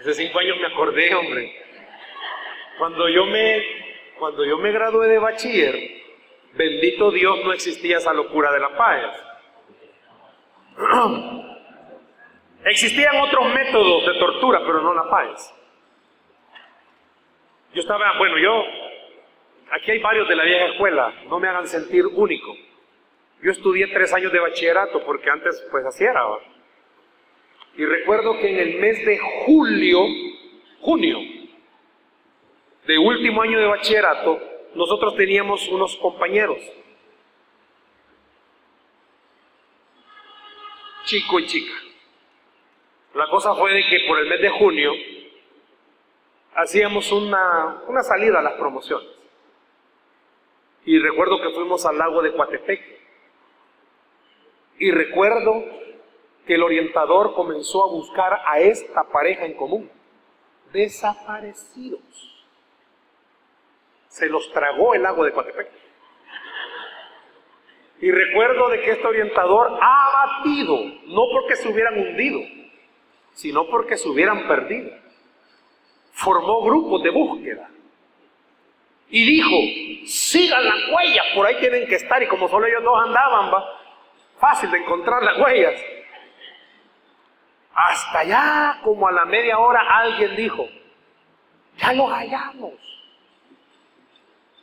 [0.00, 1.64] Hace cinco años me acordé, hombre.
[2.78, 3.62] Cuando yo me,
[4.18, 5.74] cuando yo me gradué de bachiller,
[6.54, 9.24] bendito Dios, no existía esa locura de la paz.
[12.64, 15.54] Existían otros métodos de tortura, pero no la paz.
[17.72, 18.64] Yo estaba, bueno, yo,
[19.70, 22.54] aquí hay varios de la vieja escuela, no me hagan sentir único.
[23.42, 26.22] Yo estudié tres años de bachillerato porque antes pues así era.
[27.76, 30.00] Y recuerdo que en el mes de julio,
[30.80, 31.18] junio,
[32.86, 34.40] de último año de bachillerato,
[34.74, 36.58] nosotros teníamos unos compañeros,
[41.04, 41.74] chico y chica.
[43.14, 44.92] La cosa fue de que por el mes de junio
[46.54, 49.08] hacíamos una, una salida a las promociones.
[50.84, 52.97] Y recuerdo que fuimos al lago de Coatepec.
[54.78, 55.64] Y recuerdo
[56.46, 59.90] que el orientador comenzó a buscar a esta pareja en común.
[60.72, 62.00] Desaparecidos.
[64.08, 65.70] Se los tragó el lago de Coatepec.
[68.00, 72.40] Y recuerdo de que este orientador ha abatido, no porque se hubieran hundido,
[73.32, 74.90] sino porque se hubieran perdido.
[76.12, 77.68] Formó grupos de búsqueda.
[79.10, 82.22] Y dijo, sigan las huellas, por ahí tienen que estar.
[82.22, 83.77] Y como solo ellos dos andaban, va,
[84.38, 85.80] fácil de encontrar las huellas.
[87.74, 90.66] Hasta allá, como a la media hora, alguien dijo,
[91.76, 92.74] ya los hallamos.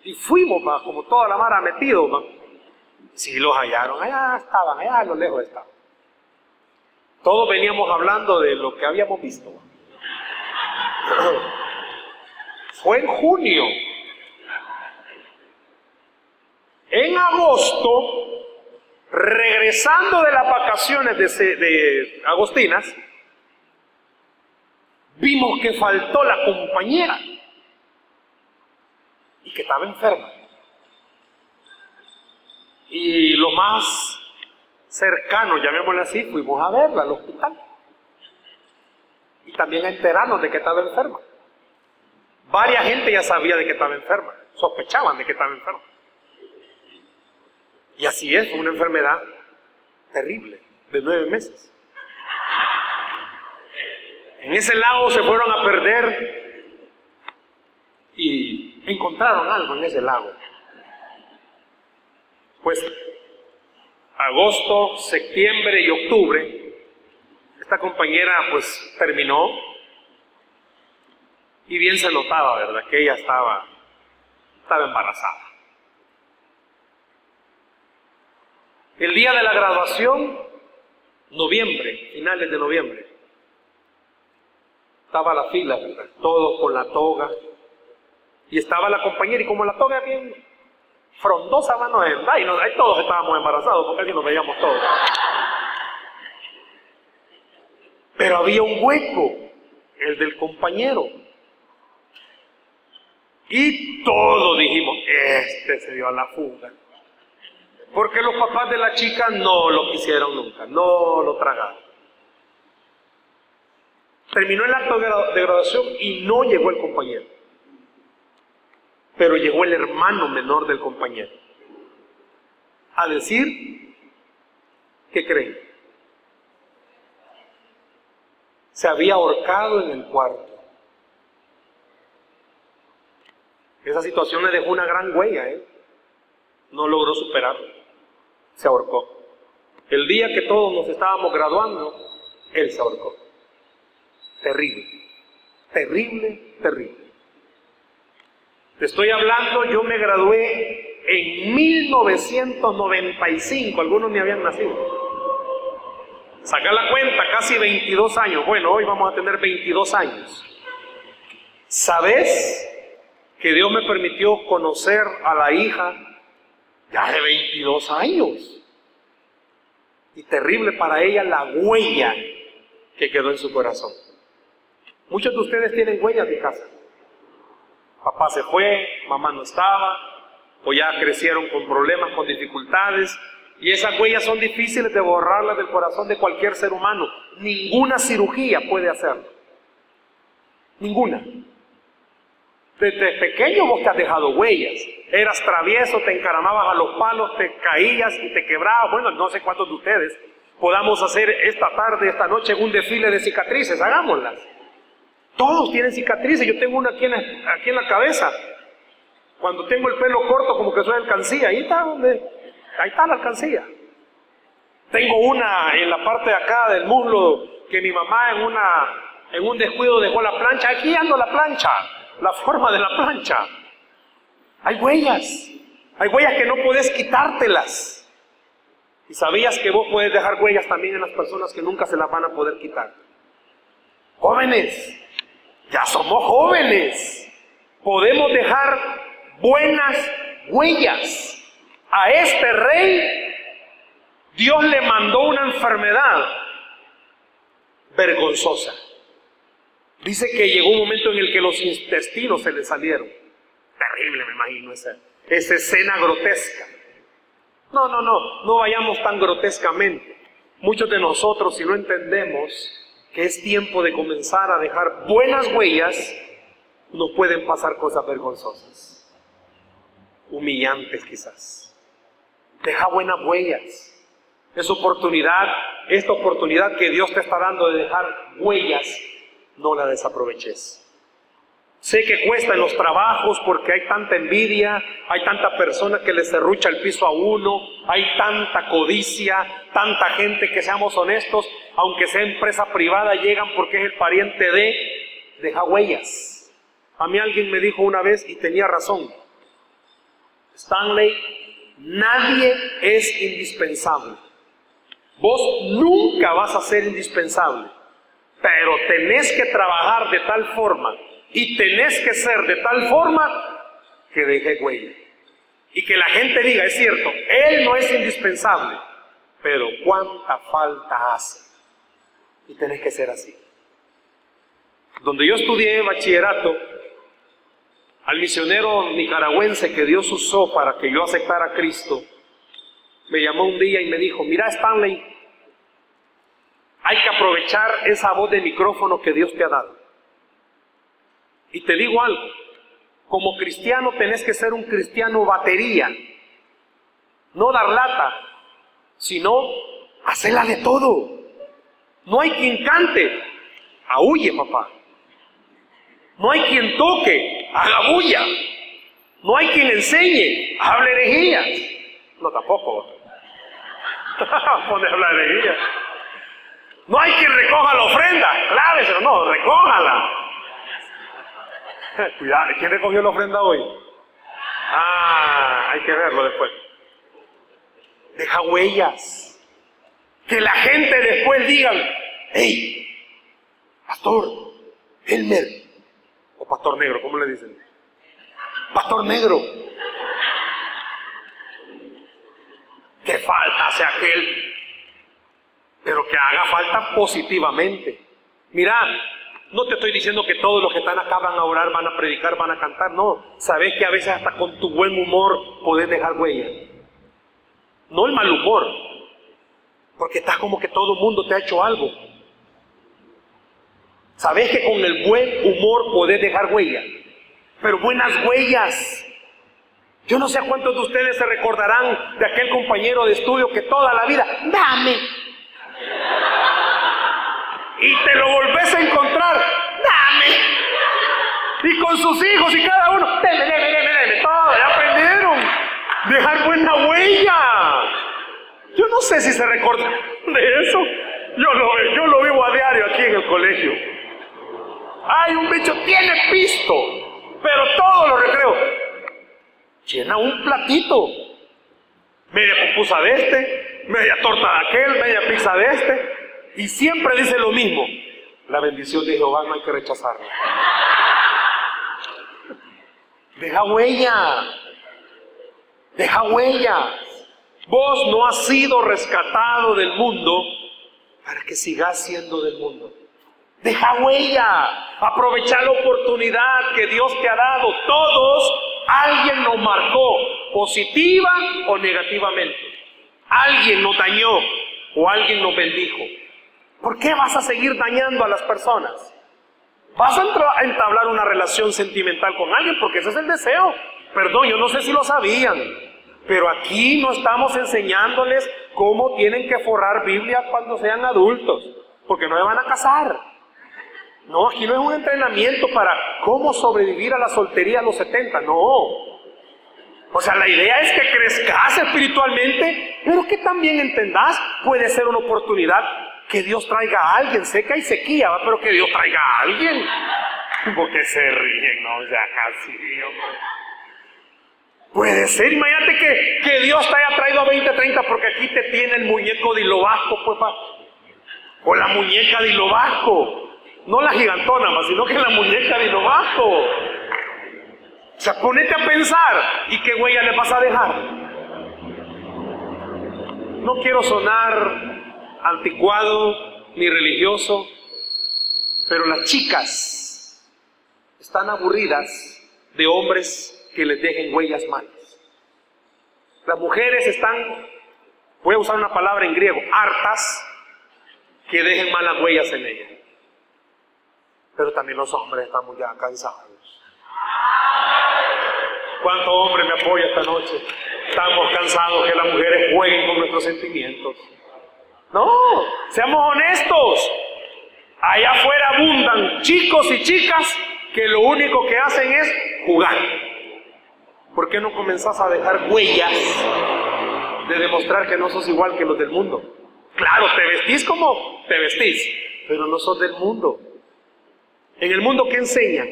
[0.03, 2.23] Y fuimos, como toda la mara metido.
[3.13, 5.69] Si Sí los hallaron, allá estaban, allá a lo lejos estaban.
[7.23, 9.49] Todos veníamos hablando de lo que habíamos visto.
[12.73, 13.63] Fue en junio.
[16.91, 18.34] En agosto,
[19.15, 22.93] regresando de las vacaciones de, Agostinas,
[25.15, 27.17] vimos que faltó la compañera
[29.43, 30.29] y que estaba enferma.
[32.89, 34.19] Y lo más
[34.89, 37.61] cercano, llamémosle así, fuimos a verla al hospital.
[39.45, 41.19] Y también a enterarnos de que estaba enferma.
[42.51, 45.81] Varia gente ya sabía de que estaba enferma, sospechaban de que estaba enferma.
[47.97, 49.21] Y así es, una enfermedad
[50.11, 50.59] terrible,
[50.91, 51.71] de nueve meses.
[54.41, 56.65] En ese lago se fueron a perder
[58.15, 60.31] y encontraron algo en ese lago.
[62.61, 62.85] Pues
[64.17, 66.75] agosto, septiembre y octubre,
[67.59, 69.49] esta compañera pues terminó
[71.67, 72.87] y bien se notaba, ¿verdad?
[72.89, 73.65] Que ella estaba,
[74.61, 75.44] estaba embarazada.
[78.97, 80.39] El día de la graduación,
[81.31, 83.05] noviembre, finales de noviembre,
[85.05, 86.05] estaba la fila, ¿verdad?
[86.21, 87.29] Todos con la toga.
[88.49, 90.33] Y estaba la compañera, y como la toga bien
[91.19, 92.45] frondosa, mano, ahí
[92.77, 94.81] todos estábamos embarazados, porque así nos veíamos todos.
[98.15, 99.35] Pero había un hueco,
[99.99, 101.05] el del compañero.
[103.49, 106.71] Y todos dijimos, este se dio a la fuga.
[107.95, 111.77] Porque los papás de la chica no lo quisieron nunca, no lo tragaron.
[114.33, 117.23] Terminó el acto de graduación y no llegó el compañero.
[119.15, 121.31] Pero llegó el hermano menor del compañero
[122.95, 123.95] a decir,
[125.13, 125.57] ¿qué creen?
[128.73, 130.53] Se había ahorcado en el cuarto.
[133.85, 135.65] Esa situación le dejó una gran huella, ¿eh?
[136.71, 137.74] No logró superarlo.
[138.55, 139.15] Se ahorcó.
[139.89, 141.95] El día que todos nos estábamos graduando,
[142.53, 143.15] él se ahorcó.
[144.41, 144.85] Terrible,
[145.71, 147.05] terrible, terrible.
[148.79, 154.75] Te estoy hablando, yo me gradué en 1995, algunos me habían nacido.
[156.43, 158.45] Saca la cuenta, casi 22 años.
[158.45, 160.45] Bueno, hoy vamos a tener 22 años.
[161.67, 162.71] ¿Sabes
[163.39, 166.14] que Dios me permitió conocer a la hija
[166.91, 168.61] ya de 22 años?
[170.15, 172.15] Y terrible para ella la huella
[172.97, 173.91] que quedó en su corazón.
[175.09, 176.63] Muchos de ustedes tienen huellas de casa.
[178.03, 179.97] Papá se fue, mamá no estaba,
[180.63, 183.17] o ya crecieron con problemas, con dificultades,
[183.59, 187.07] y esas huellas son difíciles de borrarlas del corazón de cualquier ser humano.
[187.39, 189.23] Ninguna cirugía puede hacerlo.
[190.79, 191.23] Ninguna.
[192.79, 194.81] Desde pequeño vos te has dejado huellas.
[195.11, 198.91] Eras travieso, te encaramabas a los palos, te caías y te quebrabas.
[198.91, 200.19] Bueno, no sé cuántos de ustedes
[200.59, 203.81] podamos hacer esta tarde, esta noche, un desfile de cicatrices.
[203.81, 204.45] Hagámoslas.
[205.37, 206.45] Todos tienen cicatrices.
[206.45, 208.29] Yo tengo una aquí en la, aquí en la cabeza.
[209.39, 211.49] Cuando tengo el pelo corto, como que soy alcancía.
[211.49, 212.21] Ahí está donde.
[212.79, 213.63] Ahí está la alcancía.
[214.91, 218.61] Tengo una en la parte de acá del muslo que mi mamá en una
[219.31, 220.69] en un descuido dejó la plancha.
[220.69, 221.69] Aquí ando la plancha
[222.21, 223.47] la forma de la plancha.
[224.63, 225.49] Hay huellas,
[225.97, 228.01] hay huellas que no puedes quitártelas.
[229.07, 232.09] Y sabías que vos puedes dejar huellas también en las personas que nunca se las
[232.09, 232.93] van a poder quitar.
[234.17, 234.99] Jóvenes,
[235.69, 237.31] ya somos jóvenes.
[237.83, 238.79] Podemos dejar
[239.39, 240.11] buenas
[240.49, 241.31] huellas.
[241.91, 243.25] A este rey
[244.35, 246.25] Dios le mandó una enfermedad
[247.95, 248.73] vergonzosa.
[250.03, 253.07] Dice que llegó un momento en el que los intestinos se le salieron.
[253.77, 256.67] Terrible, me imagino, esa, escena grotesca.
[257.71, 260.15] No, no, no, no vayamos tan grotescamente.
[260.59, 262.71] Muchos de nosotros, si no entendemos
[263.13, 266.15] que es tiempo de comenzar a dejar buenas huellas,
[266.91, 269.13] nos pueden pasar cosas vergonzosas,
[270.29, 271.75] humillantes quizás.
[272.63, 273.91] Deja buenas huellas.
[274.55, 275.47] Es oportunidad,
[275.89, 278.87] esta oportunidad que Dios te está dando de dejar huellas
[279.57, 280.81] no la desaproveches.
[281.85, 286.25] Sé que cuesta en los trabajos porque hay tanta envidia, hay tanta persona que le
[286.25, 292.23] cerrucha el piso a uno, hay tanta codicia, tanta gente que seamos honestos, aunque sea
[292.23, 294.75] empresa privada, llegan porque es el pariente de,
[295.43, 296.51] deja huellas.
[296.97, 299.13] A mí alguien me dijo una vez y tenía razón,
[300.55, 301.13] Stanley,
[301.77, 304.13] nadie es indispensable.
[305.19, 305.41] Vos
[305.73, 307.74] nunca vas a ser indispensable.
[308.45, 310.95] Pero tenés que trabajar de tal forma
[311.33, 313.73] y tenés que ser de tal forma
[314.13, 314.91] que deje huella.
[315.73, 318.77] Y que la gente diga, es cierto, él no es indispensable,
[319.41, 321.39] pero cuánta falta hace.
[322.47, 323.35] Y tenés que ser así.
[325.01, 326.55] Donde yo estudié bachillerato,
[328.05, 332.03] al misionero nicaragüense que Dios usó para que yo aceptara a Cristo,
[333.09, 335.03] me llamó un día y me dijo, mira Stanley,
[336.87, 339.75] hay que aprovechar esa voz de micrófono que Dios te ha dado.
[341.51, 342.21] Y te digo algo,
[343.07, 345.89] como cristiano tenés que ser un cristiano batería,
[347.33, 348.13] no dar lata,
[348.97, 349.49] sino
[350.05, 351.09] hacerla de todo.
[352.05, 353.23] No hay quien cante,
[353.87, 354.69] aúlle papá.
[356.19, 358.21] No hay quien toque, haga bulla.
[359.23, 361.47] No hay quien enseñe, hable herejías.
[362.21, 362.85] No, tampoco.
[364.69, 365.57] Pone hablar herejías.
[366.87, 370.09] No hay quien recoja la ofrenda, cláveselo, no, recójala.
[372.19, 373.59] Cuidado, ¿quién recogió la ofrenda hoy?
[374.71, 376.51] Ah, hay que verlo después.
[378.17, 379.31] Deja huellas.
[380.27, 381.71] Que la gente después diga,
[382.33, 382.87] hey,
[383.87, 384.25] pastor,
[385.05, 385.45] Elmer,
[386.37, 387.57] o pastor negro, ¿cómo le dicen?
[388.73, 389.39] Pastor negro.
[393.03, 394.54] ¿Qué falta hace aquel
[395.85, 398.01] pero que haga falta positivamente.
[398.53, 398.75] Mira,
[399.51, 401.95] no te estoy diciendo que todos los que están acá van a orar, van a
[401.95, 403.23] predicar, van a cantar, no.
[403.37, 406.47] Sabes que a veces hasta con tu buen humor puedes dejar huella.
[407.91, 408.65] No el mal humor,
[409.95, 411.91] porque estás como que todo el mundo te ha hecho algo.
[414.15, 416.81] Sabes que con el buen humor puedes dejar huella,
[417.61, 419.05] pero buenas huellas.
[420.07, 423.61] Yo no sé a cuántos de ustedes se recordarán de aquel compañero de estudio que
[423.61, 424.95] toda la vida, dame,
[427.85, 429.35] y te lo volvés a encontrar,
[429.83, 430.35] dame.
[431.63, 434.51] Y con sus hijos y cada uno, deme, deme, deme, deme, todo.
[436.09, 437.35] Dejar buena huella.
[438.77, 439.89] Yo no sé si se recuerda
[440.27, 440.79] de eso.
[441.37, 443.71] Yo lo, yo lo vivo a diario aquí en el colegio.
[445.07, 446.73] Hay un bicho, tiene pisto,
[447.41, 448.55] pero todo lo recreo.
[449.85, 451.07] Llena un platito.
[452.31, 456.24] Media pupusa de este, media torta de aquel, media pizza de este.
[456.57, 457.85] Y siempre dice lo mismo.
[458.49, 460.27] La bendición de Jehová no hay que rechazarla.
[463.37, 464.43] Deja huella.
[465.97, 466.99] Deja huella.
[467.67, 470.43] Vos no has sido rescatado del mundo
[471.25, 472.93] para que sigas siendo del mundo.
[473.63, 474.97] Deja huella.
[474.99, 477.73] Aprovecha la oportunidad que Dios te ha dado.
[477.87, 478.53] Todos,
[478.87, 480.17] alguien nos marcó.
[480.53, 481.29] positiva
[481.67, 482.55] o negativamente.
[483.27, 484.39] Alguien nos dañó
[484.95, 486.24] o alguien nos bendijo.
[486.81, 489.13] ¿Por qué vas a seguir dañando a las personas?
[489.97, 493.73] Vas a entablar una relación sentimental con alguien porque ese es el deseo.
[494.13, 495.57] Perdón, yo no sé si lo sabían,
[496.27, 501.63] pero aquí no estamos enseñándoles cómo tienen que forrar Biblia cuando sean adultos,
[502.07, 503.19] porque no se van a casar.
[504.27, 505.91] No, aquí no es un entrenamiento para
[506.23, 508.55] cómo sobrevivir a la soltería a los 70, no.
[508.57, 515.19] O sea, la idea es que crezcas espiritualmente, pero que también entendás, puede ser una
[515.19, 515.83] oportunidad
[516.29, 517.45] que Dios traiga a alguien.
[517.45, 519.85] Sé que hay sequía, pero que Dios traiga a alguien.
[520.75, 522.71] Porque se ríen, no, ya casi,
[523.03, 523.37] hombre.
[524.93, 528.63] Puede ser, imagínate que, que Dios te haya traído a 20, 30, porque aquí te
[528.71, 530.53] tiene el muñeco de hilo vasco, pues, pa.
[531.65, 533.41] o la muñeca de hilo vasco.
[533.87, 536.45] No la gigantona más, sino que la muñeca de hilo vasco.
[538.17, 540.95] O sea, ponete a pensar, ¿y qué huella le vas a dejar?
[543.61, 544.94] No quiero sonar
[545.45, 547.67] anticuado ni religioso,
[548.89, 550.43] pero las chicas
[551.19, 552.41] están aburridas
[552.75, 554.91] de hombres que les dejen huellas malas.
[556.47, 557.67] Las mujeres están,
[558.43, 560.45] voy a usar una palabra en griego, hartas
[561.49, 562.91] que dejen malas huellas en ellas.
[564.57, 566.81] Pero también los hombres estamos ya cansados.
[569.03, 570.65] ¿Cuánto hombre me apoya esta noche?
[571.09, 574.15] Estamos cansados que las mujeres jueguen con nuestros sentimientos.
[575.15, 575.31] No,
[575.91, 577.11] seamos honestos.
[578.01, 580.57] Allá afuera abundan chicos y chicas
[580.93, 582.35] que lo único que hacen es
[582.65, 582.97] jugar.
[584.35, 586.11] ¿Por qué no comenzás a dejar huellas
[587.47, 589.41] de demostrar que no sos igual que los del mundo?
[589.95, 592.09] Claro, te vestís como te vestís,
[592.49, 593.61] pero no sos del mundo.
[594.81, 595.87] En el mundo, ¿qué enseñan?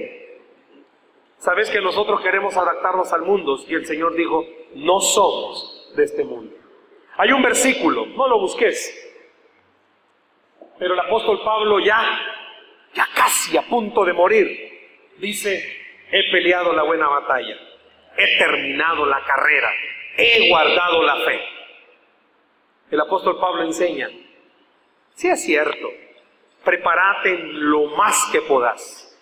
[1.37, 4.45] Sabes que nosotros queremos adaptarnos al mundo y el Señor dijo,
[4.75, 6.53] no somos de este mundo.
[7.15, 9.11] Hay un versículo, no lo busques,
[10.79, 12.03] pero el apóstol Pablo ya,
[12.93, 14.73] ya casi a punto de morir,
[15.17, 17.55] dice, he peleado la buena batalla,
[18.17, 19.71] he terminado la carrera,
[20.17, 21.41] he guardado la fe.
[22.91, 24.09] El apóstol Pablo enseña,
[25.15, 25.89] si es cierto,
[26.63, 29.17] prepárate lo más que puedas,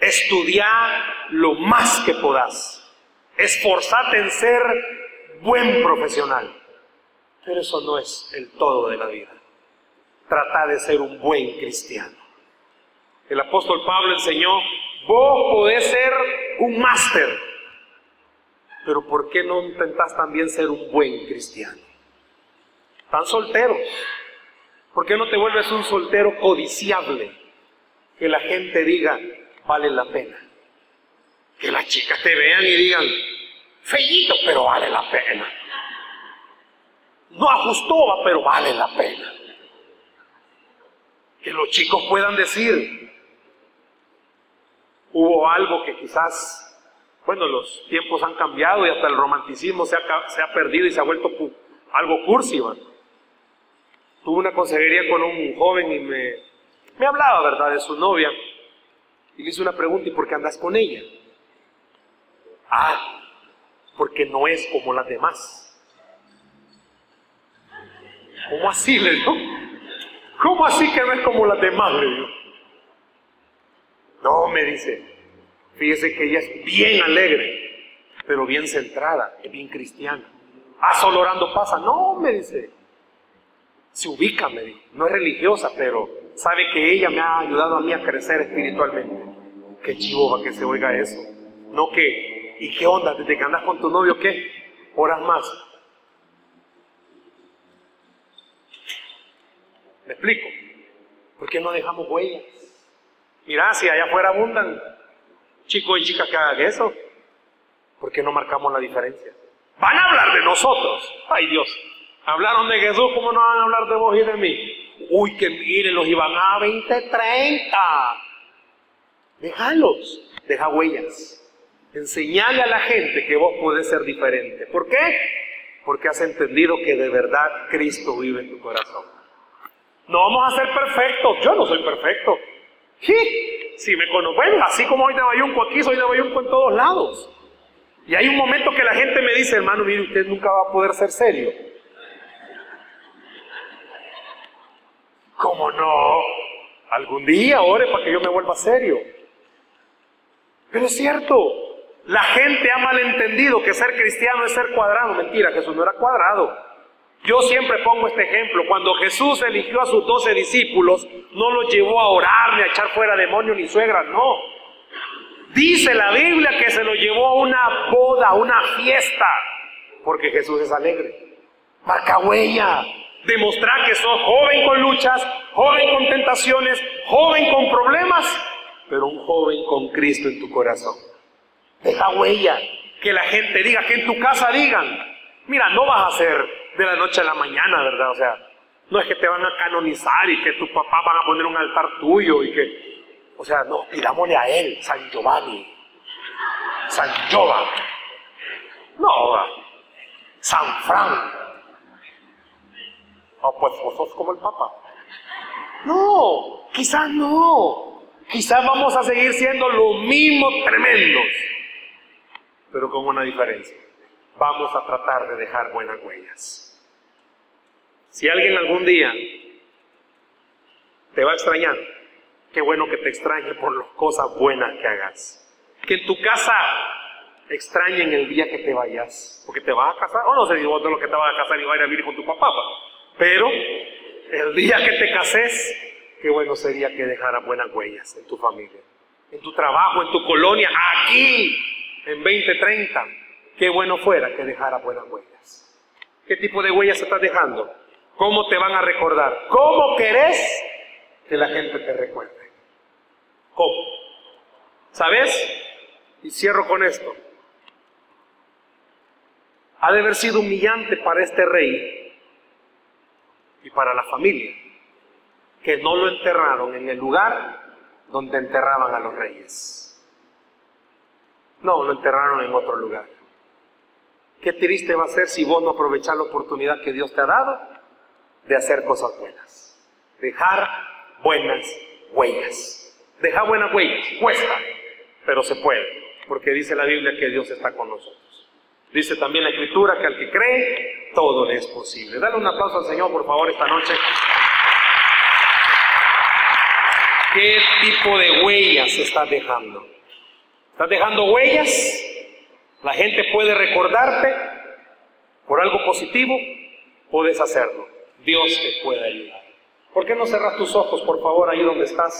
[0.00, 2.78] estudiar lo más que puedas,
[3.36, 4.62] esforzate en ser
[5.40, 6.54] buen profesional,
[7.44, 9.30] pero eso no es el todo de la vida.
[10.32, 12.16] Trata de ser un buen cristiano.
[13.28, 14.48] El apóstol Pablo enseñó,
[15.06, 16.10] vos podés ser
[16.60, 17.38] un máster,
[18.86, 21.82] pero ¿por qué no intentás también ser un buen cristiano?
[23.04, 23.76] Están solteros.
[24.94, 27.30] ¿Por qué no te vuelves un soltero codiciable?
[28.18, 29.20] Que la gente diga,
[29.66, 30.38] vale la pena.
[31.58, 33.04] Que las chicas te vean y digan,
[33.82, 35.46] fellito, pero vale la pena.
[37.32, 39.41] No ajustó, pero vale la pena.
[41.42, 43.10] Que los chicos puedan decir,
[45.12, 46.80] hubo algo que quizás,
[47.26, 50.92] bueno, los tiempos han cambiado y hasta el romanticismo se ha, se ha perdido y
[50.92, 51.30] se ha vuelto
[51.92, 52.60] algo cursi,
[54.24, 56.34] Tuve una consejería con un joven y me,
[56.96, 58.30] me hablaba, ¿verdad?, de su novia.
[59.36, 61.02] Y le hice una pregunta, ¿y por qué andas con ella?
[62.70, 63.20] Ah,
[63.96, 65.68] porque no es como las demás.
[68.48, 69.34] ¿Cómo así, le digo?
[70.42, 72.26] ¿Cómo así que no es como las demás, le digo?
[74.24, 75.00] No, me dice,
[75.76, 80.24] fíjese que ella es bien alegre, pero bien centrada, es bien cristiana.
[80.80, 81.78] Ah, solo orando pasa.
[81.78, 82.70] No, me dice,
[83.92, 84.80] se ubica, me dijo.
[84.94, 89.14] No es religiosa, pero sabe que ella me ha ayudado a mí a crecer espiritualmente.
[89.84, 91.20] Qué chivo que se oiga eso.
[91.70, 93.14] No que, ¿y qué onda?
[93.14, 94.50] Desde que andas con tu novio, ¿qué?
[94.96, 95.71] Horas más.
[100.06, 100.48] ¿Me explico?
[101.38, 102.42] ¿Por qué no dejamos huellas?
[103.46, 104.80] Mira, si allá afuera abundan
[105.66, 106.92] chicos y chicas que hagan eso,
[108.00, 109.32] ¿por qué no marcamos la diferencia?
[109.78, 111.14] Van a hablar de nosotros.
[111.28, 111.68] Ay Dios,
[112.24, 115.06] hablaron de Jesús, ¿cómo no van a hablar de vos y de mí?
[115.10, 117.78] Uy, que miren, los iban a 20, 30.
[119.40, 121.38] Déjalos, deja huellas.
[121.94, 124.66] Enseñale a la gente que vos podés ser diferente.
[124.66, 124.96] ¿Por qué?
[125.84, 129.04] Porque has entendido que de verdad Cristo vive en tu corazón.
[130.12, 131.38] No vamos a ser perfectos.
[131.40, 132.38] Yo no soy perfecto.
[133.00, 136.50] Sí, si me conozco, bueno, así como hoy de Bayunco aquí, soy de Bayunco en
[136.50, 137.30] todos lados.
[138.06, 140.72] Y hay un momento que la gente me dice, hermano, mire, usted nunca va a
[140.72, 141.50] poder ser serio.
[145.36, 146.20] ¿Cómo no?
[146.90, 148.98] Algún día ore para que yo me vuelva serio.
[150.70, 151.36] Pero es cierto,
[152.04, 155.14] La gente ha malentendido que ser cristiano es ser cuadrado.
[155.14, 156.71] Mentira, Jesús no era cuadrado.
[157.24, 158.64] Yo siempre pongo este ejemplo.
[158.66, 162.88] Cuando Jesús eligió a sus doce discípulos, no los llevó a orar, ni a echar
[162.90, 164.36] fuera demonios, ni suegras, no.
[165.54, 169.26] Dice la Biblia que se lo llevó a una boda, a una fiesta,
[170.02, 171.14] porque Jesús es alegre.
[171.84, 172.84] Marca huella.
[173.24, 178.26] Demostrar que sos joven con luchas, joven con tentaciones, joven con problemas,
[178.88, 180.94] pero un joven con Cristo en tu corazón.
[181.84, 182.58] Deja huella.
[183.00, 184.86] Que la gente diga, que en tu casa digan.
[185.46, 188.10] Mira, no vas a ser de la noche a la mañana, ¿verdad?
[188.10, 188.48] O sea,
[188.90, 191.56] no es que te van a canonizar y que tus papás van a poner un
[191.56, 193.04] altar tuyo y que,
[193.36, 195.66] o sea, no, pidámosle a él, San Giovanni,
[196.88, 197.70] San Giovanni.
[198.98, 199.08] No,
[200.40, 201.32] San Fran.
[203.40, 204.70] Oh, pues vos sos como el Papa.
[205.84, 208.02] No, quizás no.
[208.30, 211.24] Quizás vamos a seguir siendo los mismos tremendos,
[212.72, 213.76] pero con una diferencia.
[214.38, 216.61] Vamos a tratar de dejar buenas huellas.
[218.12, 219.10] Si alguien algún día
[221.14, 221.74] te va a extrañar,
[222.52, 225.38] qué bueno que te extrañe por las cosas buenas que hagas.
[225.86, 226.54] Que en tu casa
[227.48, 230.66] extrañen el día que te vayas, porque te vas a casar, o no sé si
[230.66, 232.14] vos de lo que te vas a casar y vas a ir a vivir con
[232.14, 232.48] tu papá,
[233.16, 238.36] pero el día que te cases, qué bueno sería que dejara buenas huellas en tu
[238.36, 238.80] familia,
[239.30, 241.58] en tu trabajo, en tu colonia, aquí,
[242.04, 243.06] en 2030.
[243.56, 245.82] Qué bueno fuera que dejara buenas huellas.
[246.26, 247.81] ¿Qué tipo de huellas estás dejando?
[248.16, 249.46] ¿Cómo te van a recordar?
[249.48, 250.64] ¿Cómo querés
[251.28, 252.52] que la gente te recuerde?
[253.54, 253.74] ¿Cómo?
[254.92, 255.62] ¿Sabes?
[256.22, 257.12] Y cierro con esto.
[259.80, 262.18] Ha de haber sido humillante para este rey
[263.64, 264.54] y para la familia
[265.62, 267.60] que no lo enterraron en el lugar
[268.08, 269.88] donde enterraban a los reyes.
[271.62, 273.06] No, lo enterraron en otro lugar.
[274.40, 277.26] Qué triste va a ser si vos no aprovechás la oportunidad que Dios te ha
[277.26, 277.71] dado
[278.46, 279.78] de hacer cosas buenas.
[280.20, 280.68] Dejar
[281.22, 281.66] buenas
[282.12, 282.78] huellas.
[283.20, 284.58] Dejar buenas huellas, cuesta,
[285.24, 285.86] pero se puede,
[286.26, 288.50] porque dice la Biblia que Dios está con nosotros.
[288.92, 292.18] Dice también la Escritura que al que cree, todo le es posible.
[292.18, 293.94] Dale un aplauso al Señor, por favor, esta noche.
[297.32, 299.86] ¿Qué tipo de huellas estás dejando?
[300.72, 302.04] ¿Estás dejando huellas?
[302.82, 304.34] La gente puede recordarte
[305.46, 306.36] por algo positivo,
[307.10, 307.91] puedes hacerlo.
[308.24, 309.42] Dios te puede ayudar.
[309.92, 312.14] ¿Por qué no cerras tus ojos, por favor, ahí donde estás?